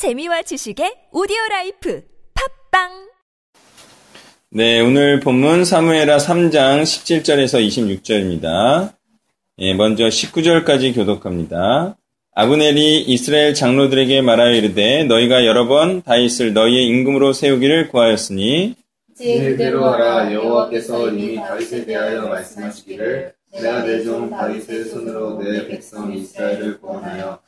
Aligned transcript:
재미와 0.00 0.40
지식의 0.48 1.12
오디오 1.12 1.36
라이프 1.50 2.02
팟빵 2.70 2.88
네, 4.48 4.80
오늘 4.80 5.20
본문 5.20 5.66
사무엘하 5.66 6.16
3장 6.16 6.80
17절에서 6.84 7.60
26절입니다. 8.00 8.94
예, 9.58 9.74
먼저 9.74 10.04
19절까지 10.06 10.94
교독합니다. 10.94 11.98
아브넬이 12.34 13.02
이스라엘 13.02 13.52
장로들에게 13.52 14.22
말하여 14.22 14.54
이르되 14.54 15.04
너희가 15.04 15.44
여러 15.44 15.66
번 15.68 16.00
다윗을 16.00 16.54
너희의 16.54 16.86
임금으로 16.86 17.34
세우기를 17.34 17.88
구하였으니 17.88 18.76
이대로 19.20 19.84
하라 19.84 20.32
여호와께서 20.32 21.10
이미 21.10 21.36
다윗에 21.36 21.84
대하여 21.84 22.26
말씀하시기를 22.26 23.34
내가 23.52 23.82
내 23.84 24.02
종 24.02 24.30
다윗의 24.30 24.84
손으로 24.86 25.42
내 25.42 25.68
백성 25.68 26.10
이스라엘을 26.10 26.80
구원하여 26.80 27.38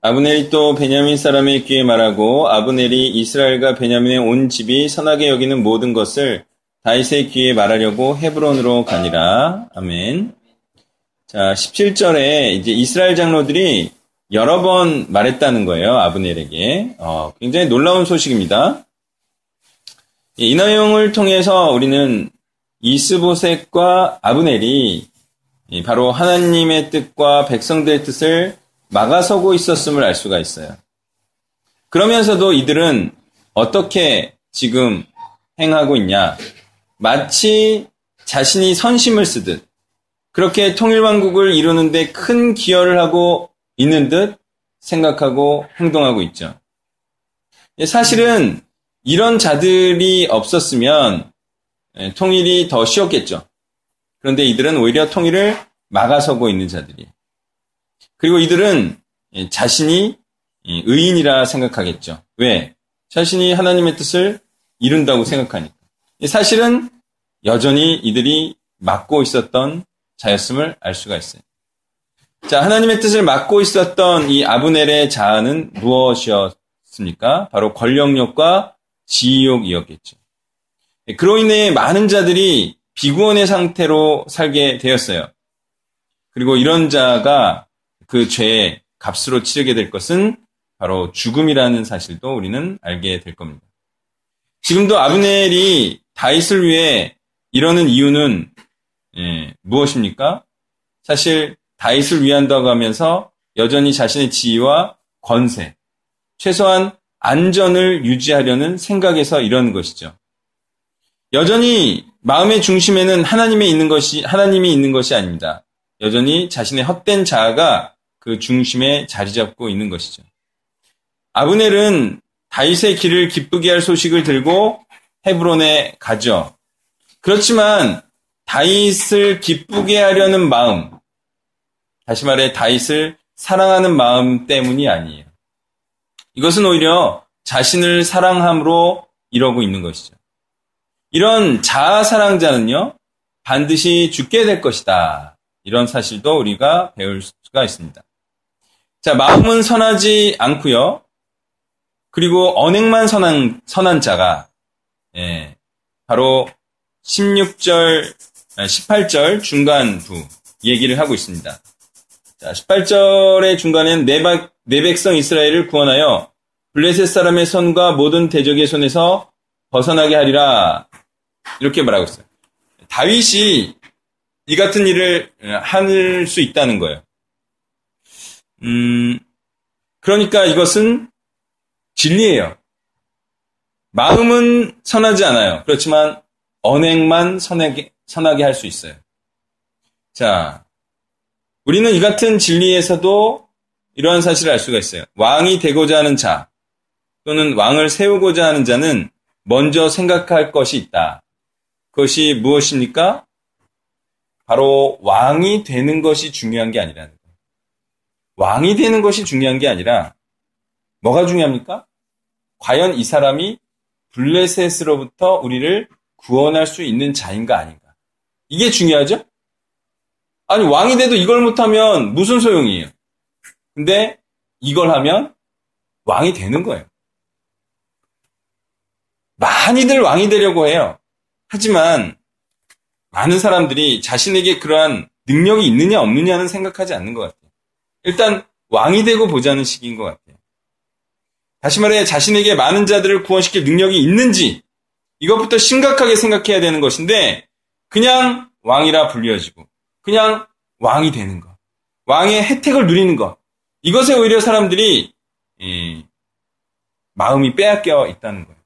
아브넬이 0.00 0.50
또 0.50 0.76
베냐민 0.76 1.16
사람의 1.16 1.64
귀에 1.64 1.82
말하고 1.82 2.48
아브넬이 2.48 3.08
이스라엘과 3.08 3.74
베냐민의 3.74 4.18
온 4.18 4.48
집이 4.48 4.88
선하게 4.88 5.28
여기는 5.28 5.60
모든 5.64 5.92
것을 5.92 6.44
다윗의 6.84 7.30
귀에 7.30 7.52
말하려고 7.52 8.16
헤브론으로 8.16 8.84
가니라. 8.84 9.66
아멘. 9.74 10.34
자, 11.26 11.52
17절에 11.52 12.52
이제 12.52 12.70
이스라엘 12.70 13.16
장로들이 13.16 13.90
여러 14.30 14.62
번 14.62 15.06
말했다는 15.08 15.64
거예요. 15.64 15.98
아브넬에게. 15.98 16.94
어, 16.98 17.32
굉장히 17.40 17.66
놀라운 17.66 18.04
소식입니다. 18.04 18.86
예, 20.38 20.44
이 20.44 20.54
내용을 20.54 21.10
통해서 21.10 21.72
우리는 21.72 22.30
이스보셋과 22.80 24.20
아브넬이 24.22 25.08
이 25.72 25.82
바로 25.82 26.10
하나님의 26.10 26.90
뜻과 26.90 27.46
백성들의 27.46 28.04
뜻을 28.04 28.56
막아서고 28.88 29.54
있었음을 29.54 30.02
알 30.02 30.14
수가 30.14 30.38
있어요. 30.38 30.76
그러면서도 31.90 32.52
이들은 32.52 33.12
어떻게 33.54 34.34
지금 34.52 35.04
행하고 35.60 35.96
있냐? 35.96 36.36
마치 36.96 37.86
자신이 38.24 38.74
선심을 38.74 39.26
쓰듯 39.26 39.66
그렇게 40.32 40.74
통일왕국을 40.74 41.54
이루는데 41.54 42.12
큰 42.12 42.54
기여를 42.54 42.98
하고 42.98 43.50
있는 43.76 44.08
듯 44.08 44.36
생각하고 44.80 45.66
행동하고 45.78 46.22
있죠. 46.22 46.54
사실은 47.86 48.60
이런 49.02 49.38
자들이 49.38 50.28
없었으면 50.30 51.24
예, 51.24 51.29
통일이 52.14 52.68
더 52.68 52.84
쉬웠겠죠. 52.84 53.46
그런데 54.20 54.44
이들은 54.44 54.76
오히려 54.76 55.10
통일을 55.10 55.58
막아서고 55.88 56.48
있는 56.48 56.68
자들이. 56.68 57.08
그리고 58.16 58.38
이들은 58.38 59.00
예, 59.34 59.48
자신이 59.48 60.18
예, 60.66 60.82
의인이라 60.84 61.44
생각하겠죠. 61.44 62.22
왜? 62.36 62.74
자신이 63.08 63.52
하나님의 63.52 63.96
뜻을 63.96 64.40
이룬다고 64.78 65.24
생각하니까. 65.24 65.74
사실은 66.26 66.90
여전히 67.44 67.94
이들이 67.94 68.56
막고 68.78 69.22
있었던 69.22 69.84
자였음을 70.18 70.76
알 70.80 70.94
수가 70.94 71.16
있어요. 71.16 71.42
자, 72.48 72.62
하나님의 72.62 73.00
뜻을 73.00 73.22
막고 73.22 73.60
있었던 73.60 74.30
이 74.30 74.44
아브넬의 74.44 75.10
자아는 75.10 75.70
무엇이었습니까? 75.74 77.48
바로 77.50 77.74
권력욕과 77.74 78.76
지욕이었겠죠. 79.06 80.16
그로 81.16 81.38
인해 81.38 81.70
많은 81.70 82.08
자들이 82.08 82.76
비구원의 82.94 83.46
상태로 83.46 84.26
살게 84.28 84.78
되었어요. 84.78 85.28
그리고 86.30 86.56
이런 86.56 86.90
자가 86.90 87.66
그 88.06 88.28
죄의 88.28 88.82
값으로 88.98 89.42
치르게 89.42 89.74
될 89.74 89.90
것은 89.90 90.36
바로 90.78 91.12
죽음이라는 91.12 91.84
사실도 91.84 92.34
우리는 92.34 92.78
알게 92.82 93.20
될 93.20 93.34
겁니다. 93.34 93.62
지금도 94.62 94.98
아브넬이 94.98 96.00
다윗을 96.14 96.66
위해 96.66 97.16
이러는 97.52 97.88
이유는 97.88 98.50
예, 99.16 99.54
무엇입니까? 99.62 100.44
사실 101.02 101.56
다윗을 101.78 102.22
위한다고 102.22 102.68
하면서 102.68 103.32
여전히 103.56 103.92
자신의 103.92 104.30
지위와 104.30 104.96
권세, 105.22 105.74
최소한 106.38 106.92
안전을 107.18 108.04
유지하려는 108.04 108.78
생각에서 108.78 109.40
이러는 109.40 109.72
것이죠. 109.72 110.16
여전히 111.32 112.06
마음의 112.22 112.60
중심에는 112.60 113.24
하나님이 113.24 113.70
있는 113.70 113.88
것이 113.88 114.22
하나님이 114.22 114.72
있는 114.72 114.92
것이 114.92 115.14
아닙니다. 115.14 115.64
여전히 116.00 116.48
자신의 116.48 116.84
헛된 116.84 117.24
자아가 117.24 117.94
그 118.18 118.38
중심에 118.38 119.06
자리 119.06 119.32
잡고 119.32 119.68
있는 119.68 119.88
것이죠. 119.90 120.22
아브넬은 121.32 122.20
다윗의 122.48 122.96
길을 122.96 123.28
기쁘게 123.28 123.70
할 123.70 123.80
소식을 123.80 124.24
들고 124.24 124.84
헤브론에 125.26 125.96
가죠. 125.98 126.56
그렇지만 127.20 128.02
다윗을 128.46 129.40
기쁘게 129.40 129.98
하려는 129.98 130.48
마음, 130.48 130.90
다시 132.06 132.24
말해 132.24 132.52
다윗을 132.52 133.16
사랑하는 133.36 133.94
마음 133.94 134.46
때문이 134.46 134.88
아니에요. 134.88 135.24
이것은 136.34 136.66
오히려 136.66 137.24
자신을 137.44 138.04
사랑함으로 138.04 139.06
이러고 139.30 139.62
있는 139.62 139.82
것이죠. 139.82 140.19
이런 141.10 141.62
자아 141.62 142.04
사랑자는요, 142.04 142.94
반드시 143.42 144.10
죽게 144.10 144.44
될 144.44 144.60
것이다. 144.60 145.36
이런 145.64 145.86
사실도 145.86 146.38
우리가 146.38 146.94
배울 146.94 147.20
수가 147.22 147.64
있습니다. 147.64 148.00
자, 149.02 149.14
마음은 149.14 149.62
선하지 149.62 150.36
않고요. 150.38 151.02
그리고 152.10 152.52
언행만 152.60 153.08
선한, 153.08 153.62
선한 153.66 154.00
자가, 154.00 154.48
예, 155.16 155.56
바로 156.06 156.48
16절, 157.04 158.14
18절 158.56 159.38
아, 159.38 159.40
중간부 159.40 160.26
얘기를 160.64 160.98
하고 160.98 161.14
있습니다. 161.14 161.60
자, 162.38 162.52
18절의 162.52 163.58
중간엔 163.58 164.04
내, 164.04 164.22
박, 164.22 164.52
내 164.64 164.82
백성 164.82 165.16
이스라엘을 165.16 165.68
구원하여 165.68 166.30
블레셋 166.72 167.08
사람의 167.08 167.46
손과 167.46 167.92
모든 167.92 168.28
대적의 168.28 168.66
손에서 168.66 169.30
벗어나게 169.70 170.14
하리라. 170.14 170.89
이렇게 171.60 171.82
말하고 171.82 172.04
있어요. 172.04 172.24
다윗이 172.88 173.74
이 174.46 174.56
같은 174.56 174.86
일을 174.86 175.32
할 175.62 176.26
수 176.26 176.40
있다는 176.40 176.78
거예요. 176.78 177.02
음, 178.62 179.18
그러니까 180.00 180.44
이것은 180.44 181.10
진리예요. 181.94 182.56
마음은 183.92 184.80
선하지 184.84 185.24
않아요. 185.24 185.62
그렇지만 185.64 186.20
언행만 186.62 187.38
선하게, 187.38 187.92
선하게 188.06 188.42
할 188.44 188.54
수 188.54 188.66
있어요. 188.66 188.94
자, 190.12 190.64
우리는 191.64 191.92
이 191.94 192.00
같은 192.00 192.38
진리에서도 192.38 193.48
이러한 193.94 194.22
사실을 194.22 194.52
알 194.52 194.58
수가 194.58 194.78
있어요. 194.78 195.04
왕이 195.16 195.58
되고자 195.60 195.98
하는 195.98 196.16
자, 196.16 196.48
또는 197.24 197.54
왕을 197.54 197.88
세우고자 197.88 198.46
하는 198.46 198.64
자는 198.64 199.10
먼저 199.44 199.88
생각할 199.88 200.52
것이 200.52 200.76
있다. 200.76 201.22
그것이 201.90 202.34
무엇입니까? 202.34 203.26
바로 204.46 204.98
왕이 205.02 205.64
되는 205.64 206.02
것이 206.02 206.32
중요한 206.32 206.70
게 206.70 206.80
아니라는 206.80 207.10
거예요. 207.10 207.36
왕이 208.36 208.76
되는 208.76 209.02
것이 209.02 209.24
중요한 209.24 209.58
게 209.58 209.68
아니라 209.68 210.14
뭐가 211.00 211.26
중요합니까? 211.26 211.86
과연 212.58 212.94
이 212.94 213.04
사람이 213.04 213.58
블레셋으로부터 214.10 215.36
우리를 215.36 215.88
구원할 216.16 216.66
수 216.66 216.82
있는 216.82 217.12
자인가 217.12 217.58
아닌가. 217.58 217.94
이게 218.48 218.70
중요하죠? 218.70 219.24
아니, 220.46 220.66
왕이 220.66 220.96
돼도 220.96 221.14
이걸 221.14 221.40
못하면 221.42 222.12
무슨 222.14 222.40
소용이에요? 222.40 222.88
근데 223.74 224.18
이걸 224.58 224.90
하면 224.90 225.34
왕이 226.04 226.34
되는 226.34 226.62
거예요. 226.62 226.84
많이들 229.36 230.00
왕이 230.00 230.28
되려고 230.28 230.66
해요. 230.66 230.99
하지만 231.50 232.16
많은 233.10 233.40
사람들이 233.40 234.00
자신에게 234.00 234.60
그러한 234.60 235.08
능력이 235.26 235.66
있느냐 235.66 236.00
없느냐는 236.00 236.46
생각하지 236.46 236.94
않는 236.94 237.12
것 237.12 237.22
같아요. 237.22 237.50
일단 238.04 238.46
왕이 238.68 239.04
되고 239.04 239.26
보자는 239.26 239.64
시기인 239.64 239.96
것 239.96 240.04
같아요. 240.04 240.36
다시 241.60 241.80
말해 241.80 242.04
자신에게 242.04 242.54
많은 242.54 242.86
자들을 242.86 243.24
구원시킬 243.24 243.64
능력이 243.64 244.00
있는지 244.00 244.62
이것부터 245.18 245.58
심각하게 245.58 246.14
생각해야 246.16 246.60
되는 246.60 246.80
것인데 246.80 247.48
그냥 247.88 248.48
왕이라 248.62 249.08
불려지고 249.08 249.68
그냥 250.02 250.46
왕이 250.78 251.10
되는 251.10 251.40
것, 251.40 251.54
왕의 252.06 252.44
혜택을 252.44 252.86
누리는 252.86 253.16
것 253.16 253.38
이것에 253.82 254.14
오히려 254.14 254.40
사람들이 254.40 255.12
마음이 257.14 257.56
빼앗겨 257.56 258.06
있다는 258.06 258.46
거예요. 258.46 258.59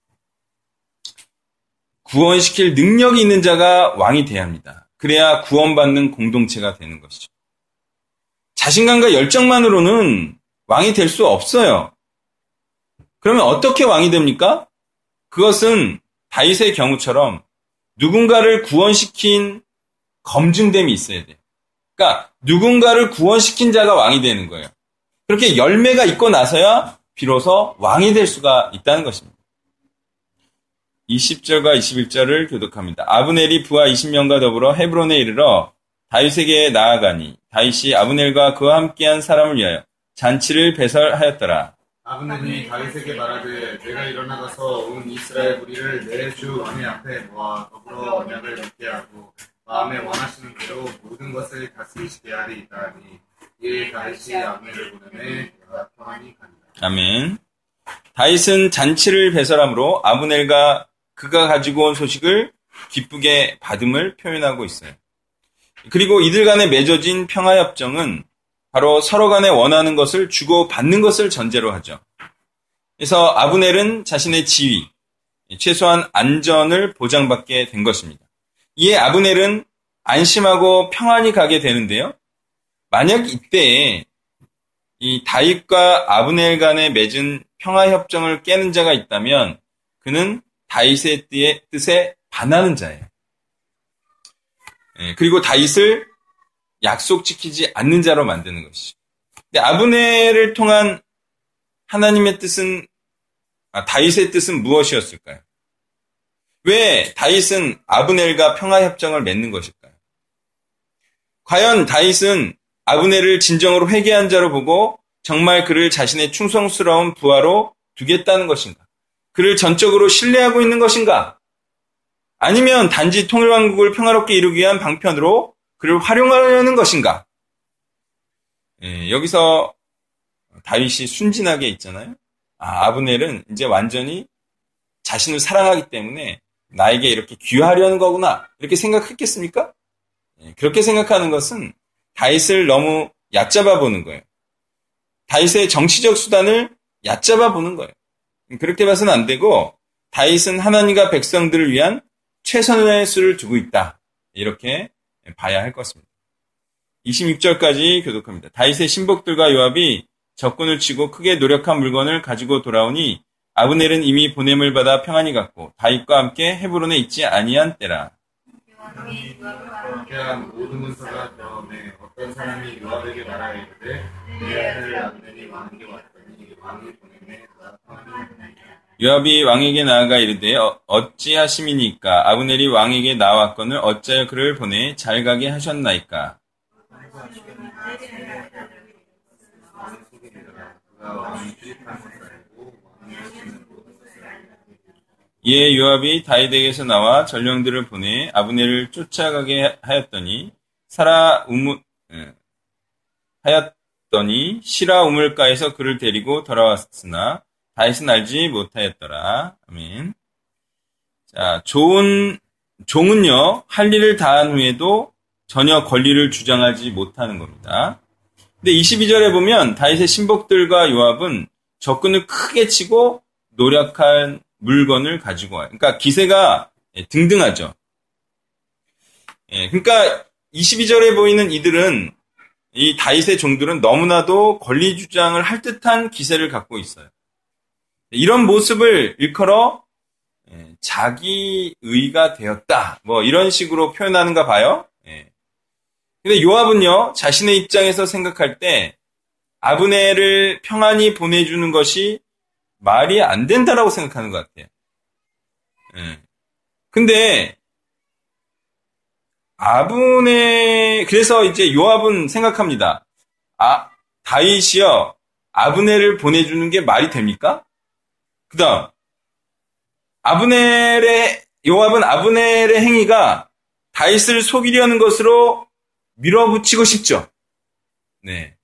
구원시킬 2.14 2.74
능력이 2.74 3.20
있는 3.20 3.42
자가 3.42 3.94
왕이 3.96 4.24
돼야 4.24 4.42
합니다. 4.44 4.88
그래야 4.98 5.40
구원받는 5.42 6.12
공동체가 6.12 6.74
되는 6.74 7.00
것이죠. 7.00 7.26
자신감과 8.54 9.12
열정만으로는 9.12 10.38
왕이 10.68 10.94
될 10.94 11.08
수 11.08 11.26
없어요. 11.26 11.90
그러면 13.18 13.42
어떻게 13.42 13.82
왕이 13.82 14.12
됩니까? 14.12 14.68
그것은 15.30 15.98
다윗의 16.30 16.74
경우처럼 16.74 17.42
누군가를 17.96 18.62
구원시킨 18.62 19.62
검증됨이 20.22 20.92
있어야 20.92 21.26
돼요. 21.26 21.36
그러니까 21.96 22.30
누군가를 22.42 23.10
구원시킨 23.10 23.72
자가 23.72 23.94
왕이 23.94 24.22
되는 24.22 24.48
거예요. 24.48 24.68
그렇게 25.26 25.56
열매가 25.56 26.04
있고 26.04 26.30
나서야 26.30 26.96
비로소 27.16 27.74
왕이 27.78 28.14
될 28.14 28.28
수가 28.28 28.70
있다는 28.72 29.02
것입니다. 29.02 29.36
20절과 31.08 31.76
21절을 31.78 32.48
교독합니다. 32.50 33.04
아브넬이 33.06 33.62
부하 33.64 33.86
20명과 33.86 34.40
더불어 34.40 34.72
헤브론에 34.74 35.16
이르러 35.18 35.72
다윗에게 36.10 36.70
나아가니 36.70 37.36
다윗이 37.50 37.94
아브넬과 37.94 38.54
그와 38.54 38.76
함께한 38.76 39.20
사람을 39.20 39.56
위하여 39.56 39.82
잔치를 40.14 40.74
배설하였더라. 40.74 41.74
아브넬이 42.04 42.68
다윗에게 42.68 43.14
말하되 43.14 43.78
내가 43.78 44.04
일어나가서 44.06 44.78
온 44.78 45.08
이스라엘 45.10 45.58
무리를 45.58 46.06
내 46.06 46.30
주 46.34 46.60
왕의 46.60 46.84
앞에 46.86 47.18
모아 47.32 47.68
더불어 47.70 48.16
언약을 48.18 48.56
맺게 48.56 48.88
하고 48.88 49.32
마음에 49.66 49.98
원하시는 49.98 50.54
대로 50.58 50.84
모든 51.02 51.32
것을 51.32 51.72
다스리시게 51.72 52.32
하리이다 52.32 52.76
하니 52.76 53.18
이에 53.62 53.90
다윗이 53.90 54.36
아브넬을 54.36 54.92
보내매 54.92 55.50
그가 55.60 55.88
평안히 55.96 56.34
간다. 56.38 56.54
아멘. 56.80 57.38
다윗은 58.14 58.70
잔치를 58.70 59.32
배설함으로 59.32 60.02
아브넬과 60.04 60.86
그가 61.14 61.48
가지고 61.48 61.86
온 61.86 61.94
소식을 61.94 62.52
기쁘게 62.90 63.58
받음을 63.60 64.16
표현하고 64.16 64.64
있어요. 64.64 64.92
그리고 65.90 66.20
이들 66.20 66.44
간에 66.44 66.66
맺어진 66.66 67.26
평화협정은 67.26 68.24
바로 68.72 69.00
서로 69.00 69.28
간에 69.28 69.48
원하는 69.48 69.94
것을 69.96 70.28
주고 70.28 70.66
받는 70.66 71.00
것을 71.00 71.30
전제로 71.30 71.72
하죠. 71.72 72.00
그래서 72.96 73.28
아브넬은 73.28 74.04
자신의 74.04 74.46
지위, 74.46 74.88
최소한 75.58 76.08
안전을 76.12 76.94
보장받게 76.94 77.66
된 77.66 77.84
것입니다. 77.84 78.24
이에 78.76 78.96
아브넬은 78.96 79.64
안심하고 80.02 80.90
평안히 80.90 81.32
가게 81.32 81.60
되는데요. 81.60 82.14
만약 82.90 83.28
이때 83.28 84.04
이 84.98 85.22
다윗과 85.24 86.06
아브넬 86.08 86.58
간에 86.58 86.90
맺은 86.90 87.44
평화협정을 87.58 88.42
깨는 88.42 88.72
자가 88.72 88.92
있다면 88.92 89.58
그는 90.00 90.42
다윗의 90.74 91.28
뜻에 91.70 92.16
반하는 92.30 92.74
자예요. 92.74 93.06
예, 94.98 95.14
그리고 95.14 95.40
다윗을 95.40 96.04
약속 96.82 97.24
지키지 97.24 97.70
않는 97.74 98.02
자로 98.02 98.24
만드는 98.24 98.64
것이죠. 98.64 98.98
아브넬을 99.56 100.52
통한 100.54 101.00
하나님의 101.86 102.40
뜻은 102.40 102.86
아, 103.70 103.84
다윗의 103.84 104.32
뜻은 104.32 104.64
무엇이었을까요? 104.64 105.40
왜 106.64 107.14
다윗은 107.14 107.80
아브넬과 107.86 108.56
평화 108.56 108.82
협정을 108.82 109.22
맺는 109.22 109.52
것일까요? 109.52 109.92
과연 111.44 111.86
다윗은 111.86 112.56
아브넬을 112.84 113.38
진정으로 113.38 113.88
회개한 113.90 114.28
자로 114.28 114.50
보고 114.50 114.98
정말 115.22 115.64
그를 115.64 115.90
자신의 115.90 116.32
충성스러운 116.32 117.14
부하로 117.14 117.74
두겠다는 117.94 118.48
것인가? 118.48 118.83
그를 119.34 119.56
전적으로 119.56 120.08
신뢰하고 120.08 120.62
있는 120.62 120.78
것인가? 120.78 121.38
아니면 122.38 122.88
단지 122.88 123.26
통일왕국을 123.26 123.92
평화롭게 123.92 124.34
이루기 124.34 124.60
위한 124.60 124.78
방편으로 124.78 125.54
그를 125.76 125.98
활용하려는 125.98 126.76
것인가? 126.76 127.26
예, 128.82 129.10
여기서 129.10 129.74
다윗이 130.62 131.06
순진하게 131.08 131.68
있잖아요. 131.70 132.14
아, 132.58 132.86
아브넬은 132.86 133.44
이제 133.50 133.64
완전히 133.64 134.26
자신을 135.02 135.40
사랑하기 135.40 135.90
때문에 135.90 136.40
나에게 136.68 137.08
이렇게 137.08 137.34
귀하려는 137.34 137.98
거구나. 137.98 138.48
이렇게 138.60 138.76
생각했겠습니까? 138.76 139.72
예, 140.42 140.54
그렇게 140.54 140.80
생각하는 140.80 141.30
것은 141.30 141.72
다윗을 142.14 142.68
너무 142.68 143.10
얕잡아 143.32 143.80
보는 143.80 144.04
거예요. 144.04 144.20
다윗의 145.26 145.68
정치적 145.68 146.16
수단을 146.16 146.76
얕잡아 147.04 147.52
보는 147.52 147.74
거예요. 147.74 147.90
그렇게 148.58 148.86
봐서는 148.86 149.12
안 149.12 149.26
되고 149.26 149.74
다윗은 150.10 150.60
하나님과 150.60 151.10
백성들을 151.10 151.70
위한 151.70 152.00
최선의 152.42 153.06
수를 153.06 153.36
두고 153.36 153.56
있다. 153.56 153.98
이렇게 154.32 154.90
봐야 155.36 155.62
할 155.62 155.72
것입니다. 155.72 156.10
26절까지 157.06 158.04
교독합니다. 158.04 158.48
다윗의 158.50 158.88
신복들과 158.88 159.52
요압이 159.52 160.06
적군을 160.36 160.78
치고 160.78 161.10
크게 161.10 161.36
노력한 161.36 161.78
물건을 161.78 162.22
가지고 162.22 162.62
돌아오니 162.62 163.22
아브넬은 163.54 164.02
이미 164.02 164.34
보냄을 164.34 164.74
받아 164.74 165.02
평안히 165.02 165.32
갔고 165.32 165.72
다윗과 165.76 166.18
함께 166.18 166.56
헤브론에 166.56 166.96
있지 166.96 167.24
아니한 167.24 167.76
때라. 167.78 168.10
요압이 179.02 179.42
왕에게 179.42 179.82
나아가 179.84 180.18
이르되 180.18 180.54
어, 180.54 180.80
어찌하심이니까? 180.86 182.30
아브넬이 182.30 182.68
왕에게 182.68 183.14
나왔거늘 183.16 183.78
어찌하여 183.78 184.28
그를 184.28 184.54
보내 184.54 184.94
잘 184.94 185.24
가게 185.24 185.48
하셨나이까? 185.48 186.38
이에 195.46 195.76
요압이 195.76 196.22
다윗에게서 196.22 196.84
나와 196.84 197.26
전령들을 197.26 197.86
보내 197.88 198.30
아브넬을 198.32 198.92
쫓아가게 198.92 199.76
하였더니 199.82 200.52
사라 200.88 201.44
우물 201.48 201.82
예, 202.12 202.32
하였더니 203.42 204.60
시라 204.62 205.02
우물가에서 205.02 205.74
그를 205.74 205.98
데리고 205.98 206.44
돌아왔으나 206.44 207.42
다윗은 207.74 208.08
알지 208.08 208.48
못하였더라. 208.48 209.56
아멘. 209.68 210.14
자, 211.26 211.62
좋은 211.64 212.38
종은요 212.86 213.64
할 213.66 213.92
일을 213.92 214.16
다한 214.16 214.52
후에도 214.52 215.12
전혀 215.46 215.84
권리를 215.84 216.30
주장하지 216.30 216.90
못하는 216.90 217.38
겁니다. 217.38 218.00
근데 218.60 218.72
22절에 218.72 219.32
보면 219.32 219.74
다윗의 219.74 220.06
신복들과 220.06 220.90
요압은 220.90 221.46
적군을 221.80 222.26
크게 222.26 222.68
치고 222.68 223.22
노력한 223.50 224.40
물건을 224.58 225.18
가지고 225.20 225.56
와요. 225.56 225.68
그러니까 225.68 225.98
기세가 225.98 226.70
등등하죠. 227.08 227.74
예, 229.52 229.68
그러니까 229.68 230.24
22절에 230.54 231.14
보이는 231.14 231.50
이들은 231.52 232.10
이 232.72 232.96
다윗의 232.96 233.38
종들은 233.38 233.80
너무나도 233.80 234.58
권리 234.60 234.96
주장을 234.96 235.40
할 235.40 235.62
듯한 235.62 236.10
기세를 236.10 236.48
갖고 236.48 236.78
있어요. 236.78 237.08
이런 238.10 238.46
모습을 238.46 239.16
일컬어 239.18 239.84
예, 240.50 240.76
자기의가 240.80 242.34
되었다. 242.34 243.00
뭐 243.02 243.22
이런 243.22 243.50
식으로 243.50 243.92
표현하는가 243.92 244.46
봐요. 244.46 244.86
예. 245.06 245.30
근데 246.22 246.42
요압은요 246.42 247.14
자신의 247.16 247.58
입장에서 247.58 248.06
생각할 248.06 248.58
때 248.58 248.96
아브넬을 249.60 250.60
평안히 250.62 251.14
보내주는 251.14 251.70
것이 251.70 252.20
말이 252.78 253.22
안 253.22 253.46
된다라고 253.46 253.90
생각하는 253.90 254.30
것 254.30 254.46
같아요. 254.46 254.66
예. 255.96 256.20
근데 256.90 257.56
아브넬 259.56 261.06
그래서 261.06 261.44
이제 261.44 261.72
요압은 261.72 262.28
생각합니다. 262.28 263.04
아 263.58 263.90
다윗이요 264.24 265.14
아브넬을 265.52 266.18
보내주는 266.18 266.68
게 266.70 266.80
말이 266.80 267.10
됩니까? 267.10 267.64
그다음 268.54 268.88
아브넬의 270.22 271.44
요압은 271.66 272.04
아브넬의 272.04 272.80
행위가 272.80 273.50
다윗을 273.92 274.42
속이려는 274.42 274.98
것으로 274.98 275.66
밀어붙이고 276.14 276.84
싶죠. 276.84 277.28
네. 278.22 278.56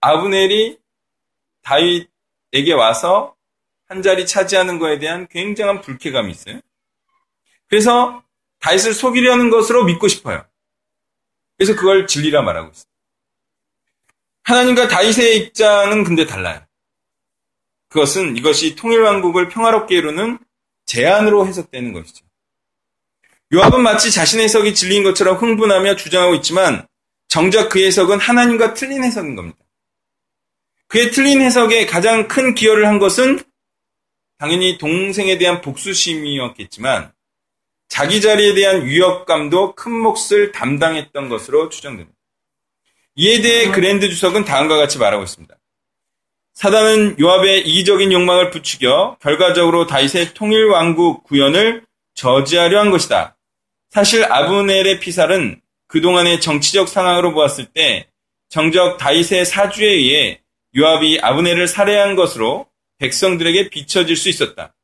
아브넬이 0.00 0.78
다윗에게 1.62 2.72
와서 2.76 3.34
한 3.88 4.02
자리 4.02 4.26
차지하는 4.26 4.78
것에 4.78 4.98
대한 4.98 5.26
굉장한 5.28 5.80
불쾌감이 5.80 6.30
있어요. 6.30 6.60
그래서 7.68 8.22
다윗을 8.60 8.94
속이려는 8.94 9.50
것으로 9.50 9.84
믿고 9.84 10.08
싶어요. 10.08 10.44
그래서 11.56 11.74
그걸 11.74 12.06
진리라 12.06 12.42
말하고 12.42 12.70
있어요. 12.70 12.86
하나님과 14.44 14.88
다윗의 14.88 15.36
입장은 15.38 16.04
근데 16.04 16.26
달라요. 16.26 16.65
그것은 17.96 18.36
이것이 18.36 18.76
통일왕국을 18.76 19.48
평화롭게 19.48 19.96
이루는 19.96 20.38
제안으로 20.84 21.46
해석되는 21.46 21.94
것이죠. 21.94 22.26
요압은 23.54 23.80
마치 23.80 24.10
자신의 24.10 24.44
해석이 24.44 24.74
진리인 24.74 25.02
것처럼 25.02 25.36
흥분하며 25.38 25.96
주장하고 25.96 26.34
있지만 26.36 26.86
정작 27.28 27.70
그 27.70 27.82
해석은 27.82 28.20
하나님과 28.20 28.74
틀린 28.74 29.02
해석인 29.02 29.34
겁니다. 29.34 29.58
그의 30.88 31.10
틀린 31.10 31.40
해석에 31.40 31.86
가장 31.86 32.28
큰 32.28 32.54
기여를 32.54 32.86
한 32.86 32.98
것은 32.98 33.40
당연히 34.38 34.76
동생에 34.76 35.38
대한 35.38 35.62
복수심이었겠지만 35.62 37.12
자기 37.88 38.20
자리에 38.20 38.54
대한 38.54 38.84
위협감도 38.84 39.74
큰 39.74 39.92
몫을 39.92 40.52
담당했던 40.52 41.30
것으로 41.30 41.70
추정됩니다. 41.70 42.16
이에 43.14 43.40
대해 43.40 43.70
그랜드 43.70 44.10
주석은 44.10 44.44
다음과 44.44 44.76
같이 44.76 44.98
말하고 44.98 45.24
있습니다. 45.24 45.56
사단은 46.56 47.16
요압의 47.20 47.68
이기적인 47.68 48.12
욕망을 48.12 48.50
부추겨 48.50 49.18
결과적으로 49.20 49.86
다윗의 49.86 50.32
통일 50.32 50.64
왕국 50.68 51.22
구현을 51.24 51.84
저지하려 52.14 52.80
한 52.80 52.90
것이다. 52.90 53.36
사실 53.90 54.24
아브넬의 54.24 54.98
피살은 54.98 55.60
그동안의 55.86 56.40
정치적 56.40 56.88
상황으로 56.88 57.34
보았을 57.34 57.66
때 57.66 58.08
정적 58.48 58.96
다윗의 58.96 59.44
사주에 59.44 59.86
의해 59.86 60.40
요압이 60.74 61.18
아브넬을 61.20 61.68
살해한 61.68 62.16
것으로 62.16 62.66
백성들에게 63.00 63.68
비춰질 63.68 64.16
수 64.16 64.30
있었다. 64.30 64.74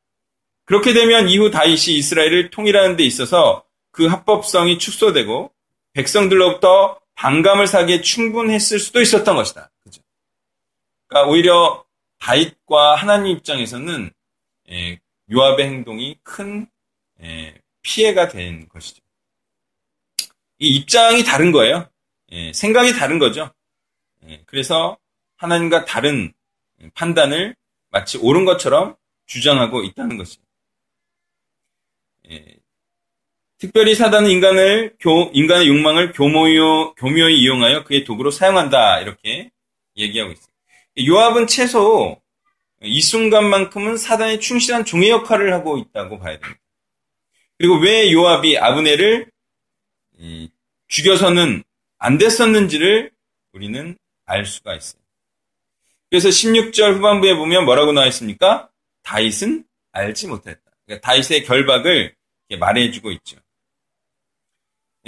그렇게 0.66 0.92
되면 0.92 1.30
이후 1.30 1.50
다윗이 1.50 1.96
이스라엘을 1.96 2.50
통일하는 2.50 2.98
데 2.98 3.04
있어서 3.04 3.64
그 3.92 4.08
합법성이 4.08 4.78
축소되고 4.78 5.50
백성들로부터 5.94 6.98
반감을 7.14 7.66
사기에 7.66 8.02
충분했을 8.02 8.78
수도 8.78 9.00
있었던 9.00 9.34
것이다. 9.36 9.70
그러니까 11.12 11.30
오히려 11.30 11.84
다윗과 12.20 12.94
하나님 12.96 13.36
입장에서는 13.36 14.10
예, 14.70 14.98
요압의 15.30 15.66
행동이 15.66 16.16
큰 16.22 16.66
예, 17.22 17.54
피해가 17.82 18.28
된 18.28 18.66
것이죠. 18.68 19.02
이 20.58 20.76
입장이 20.76 21.22
다른 21.24 21.52
거예요. 21.52 21.86
예, 22.30 22.52
생각이 22.54 22.94
다른 22.94 23.18
거죠. 23.18 23.52
그래서 24.46 24.96
하나님과 25.36 25.84
다른 25.84 26.32
판단을 26.94 27.56
마치 27.90 28.16
옳은 28.18 28.44
것처럼 28.44 28.96
주장하고 29.26 29.82
있다는 29.82 30.16
것입니다. 30.16 30.48
특별히 33.58 33.96
사단은 33.96 34.30
인간을 34.30 34.96
교, 35.00 35.30
인간의 35.34 35.66
욕망을 35.68 36.12
교모요, 36.12 36.94
교묘히 36.94 37.40
이용하여 37.40 37.82
그의 37.84 38.04
도구로 38.04 38.30
사용한다 38.30 39.00
이렇게 39.00 39.50
얘기하고 39.96 40.32
있어요. 40.32 40.51
요압은 40.98 41.46
최소 41.46 42.20
이 42.82 43.00
순간만큼은 43.00 43.96
사단의 43.96 44.40
충실한 44.40 44.84
종의 44.84 45.10
역할을 45.10 45.52
하고 45.52 45.78
있다고 45.78 46.18
봐야 46.18 46.38
됩니다. 46.38 46.60
그리고 47.58 47.78
왜 47.78 48.12
요압이 48.12 48.58
아브네를 48.58 49.30
죽여서는 50.88 51.62
안 51.98 52.18
됐었는지를 52.18 53.12
우리는 53.52 53.96
알 54.24 54.44
수가 54.44 54.74
있어요. 54.74 55.00
그래서 56.10 56.28
16절 56.28 56.96
후반부에 56.96 57.36
보면 57.36 57.64
뭐라고 57.64 57.92
나와 57.92 58.06
있습니까? 58.08 58.68
다윗은 59.02 59.64
알지 59.92 60.26
못했다. 60.26 60.60
그러니까 60.84 61.06
다윗의 61.06 61.44
결박을 61.44 62.14
말해주고 62.58 63.12
있죠. 63.12 63.38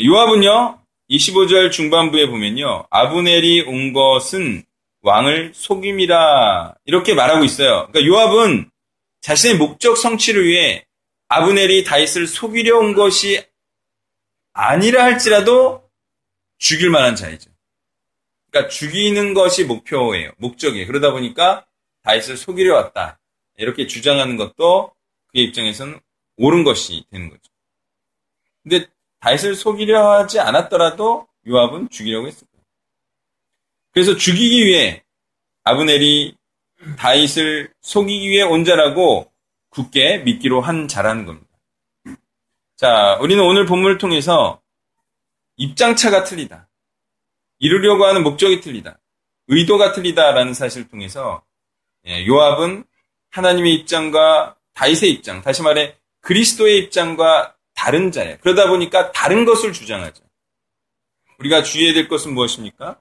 요압은요, 0.03 0.81
25절 1.11 1.71
중반부에 1.71 2.29
보면요, 2.29 2.87
아브넬이 2.91 3.63
온 3.63 3.93
것은 3.93 4.65
왕을 5.05 5.53
속임이라 5.55 6.77
이렇게 6.87 7.15
말하고 7.15 7.45
있어요. 7.45 7.89
그러니까 7.93 8.07
요압은 8.07 8.71
자신의 9.21 9.59
목적 9.59 9.99
성취를 9.99 10.47
위해 10.47 10.87
아브넬이 11.29 11.85
다윗을 11.85 12.27
속이려 12.27 12.79
온 12.79 12.95
것이 12.95 13.45
아니라 14.55 15.05
할지라도 15.05 15.91
죽일 16.59 16.89
만한 16.89 17.17
자이죠. 17.17 17.51
그러니까 18.51 18.71
죽이는 18.71 19.35
것이 19.35 19.65
목표예요. 19.65 20.33
목적이에요. 20.39 20.87
그러다 20.87 21.13
보니까 21.13 21.67
다윗을 22.03 22.39
속이려 22.39 22.75
왔다. 22.75 23.21
이렇게 23.59 23.87
주장하는 23.87 24.39
것도 24.39 24.95
그의 25.29 25.45
입장에서는 25.45 26.01
옳은 26.39 26.65
것이 26.65 27.05
되는 27.11 27.29
거죠. 27.29 27.43
근데 28.63 28.87
다윗을 29.21 29.55
속이려 29.55 30.13
하지 30.13 30.41
않았더라도 30.41 31.29
요압은 31.47 31.91
죽이려고 31.91 32.27
했을. 32.27 32.47
그래서 33.95 34.17
죽이기 34.17 34.67
위해 34.67 35.05
아브넬이 35.63 36.37
다윗을 36.99 37.73
속이기 37.81 38.29
위해 38.29 38.43
온 38.43 38.65
자라고 38.65 39.33
굳게 39.71 40.19
믿기로 40.19 40.61
한 40.61 40.89
자라는 40.89 41.25
겁니다. 41.25 41.49
자, 42.77 43.17
우리는 43.21 43.43
오늘 43.43 43.67
본문을 43.67 43.99
통해서 43.99 44.61
입장차가 45.57 46.25
틀리다. 46.25 46.69
이루려고 47.61 48.05
하는 48.05 48.25
목적이 48.25 48.61
틀리다. 48.61 48.99
의도가 49.47 49.93
틀리다라는 49.93 50.55
사실을 50.55 50.89
통해서 50.89 51.45
예, 52.07 52.27
요압은 52.27 52.85
하나님의 53.31 53.75
입장과 53.75 54.57
다윗의 54.75 55.11
입장, 55.11 55.41
다시 55.41 55.63
말해 55.63 55.97
그리스도의 56.21 56.79
입장과 56.79 57.55
다른 57.75 58.11
자예요. 58.11 58.39
그러다 58.41 58.69
보니까 58.69 59.13
다른 59.13 59.45
것을 59.45 59.73
주장하죠. 59.73 60.23
우리가 61.39 61.63
주의해야 61.63 61.95
될 61.95 62.09
것은 62.09 62.35
무엇입니까? 62.35 63.01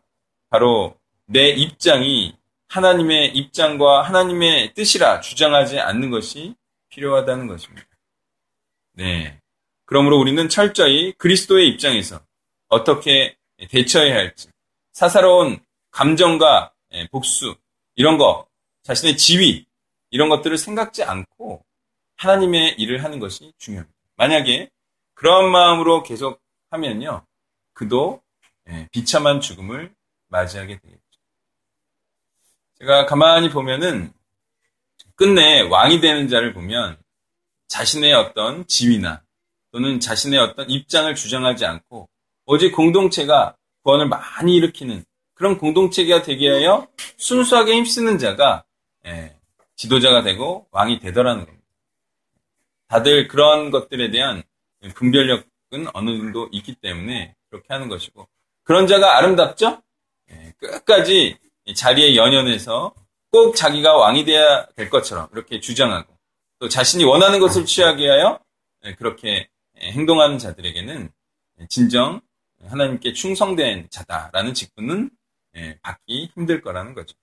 바로 0.54 0.96
내 1.26 1.50
입장이 1.50 2.38
하나님의 2.68 3.36
입장과 3.36 4.04
하나님의 4.04 4.76
뜻이라 4.76 5.20
주장하지 5.22 5.80
않는 5.80 6.12
것이 6.12 6.54
필요하다는 6.90 7.48
것입니다. 7.48 7.88
네. 8.92 9.40
그러므로 9.86 10.20
우리는 10.20 10.48
철저히 10.50 11.14
그리스도의 11.14 11.70
입장에서 11.70 12.22
어떻게 12.68 13.36
대처해야 13.68 14.14
할지, 14.14 14.50
사사로운 14.92 15.60
감정과 15.90 16.72
예, 16.92 17.08
복수, 17.08 17.56
이런 17.96 18.20
거, 18.20 18.48
자신의 18.84 19.18
지위, 19.18 19.66
이런 20.12 20.30
것들을 20.30 20.56
생각지 20.60 21.04
않고 21.04 21.66
하나님의 22.18 22.76
일을 22.78 23.04
하는 23.04 23.18
것이 23.18 23.54
중요합니다. 23.58 23.98
만약에 24.18 24.70
그런 25.16 25.52
마음으로 25.52 26.04
계속 26.04 26.40
하면요. 26.70 27.26
그도 27.74 28.22
예, 28.70 28.88
비참한 28.92 29.42
죽음을 29.42 29.92
맞이하게 30.34 30.80
되겠죠. 30.80 31.02
제가 32.80 33.06
가만히 33.06 33.50
보면은 33.52 34.12
끝내 35.16 35.62
왕이 35.62 36.02
되는 36.02 36.28
자를 36.28 36.54
보면 36.54 36.98
자신의 37.68 38.14
어떤 38.14 38.66
지위나 38.68 39.22
또는 39.72 40.00
자신의 40.00 40.40
어떤 40.40 40.70
입장을 40.70 41.14
주장하지 41.14 41.66
않고 41.66 42.10
오직 42.46 42.72
공동체가 42.72 43.56
구원을 43.84 44.08
많이 44.08 44.56
일으키는 44.56 45.06
그런 45.36 45.58
공동체가 45.58 46.24
되게 46.24 46.50
하여 46.50 46.88
순수하게 47.18 47.76
힘쓰는 47.76 48.18
자가 48.18 48.66
예, 49.06 49.36
지도자가 49.76 50.24
되고 50.24 50.68
왕이 50.72 51.00
되더라는 51.00 51.46
겁니다. 51.46 51.68
다들 52.88 53.28
그런 53.28 53.72
것들에 53.72 54.12
대한 54.12 54.44
분별력은 54.96 55.88
어느 55.94 56.18
정도 56.18 56.50
있기 56.52 56.76
때문에 56.76 57.36
그렇게 57.50 57.68
하는 57.70 57.88
것이고 57.88 58.28
그런 58.64 58.88
자가 58.88 59.18
아름답죠? 59.18 59.82
예, 60.64 60.68
끝까지 60.68 61.38
자리에 61.76 62.16
연연해서 62.16 62.94
꼭 63.32 63.56
자기가 63.56 63.96
왕이 63.98 64.26
돼야 64.26 64.66
될 64.76 64.90
것처럼 64.90 65.28
이렇게 65.34 65.60
주장하고 65.60 66.14
또 66.60 66.70
자신이 66.70 67.04
원하는 67.04 67.40
것을 67.40 67.66
취하게 67.66 68.10
하여 68.10 68.40
예, 68.86 68.96
그렇게 68.96 69.50
행동하는 69.78 70.38
자들에게는 70.38 71.12
진정 71.70 72.22
하나님께 72.66 73.14
충성된 73.14 73.88
자다라는 73.90 74.54
직분은 74.54 75.10
예, 75.56 75.78
받기 75.82 76.32
힘들 76.34 76.62
거라는 76.62 76.94
거죠. 76.94 77.16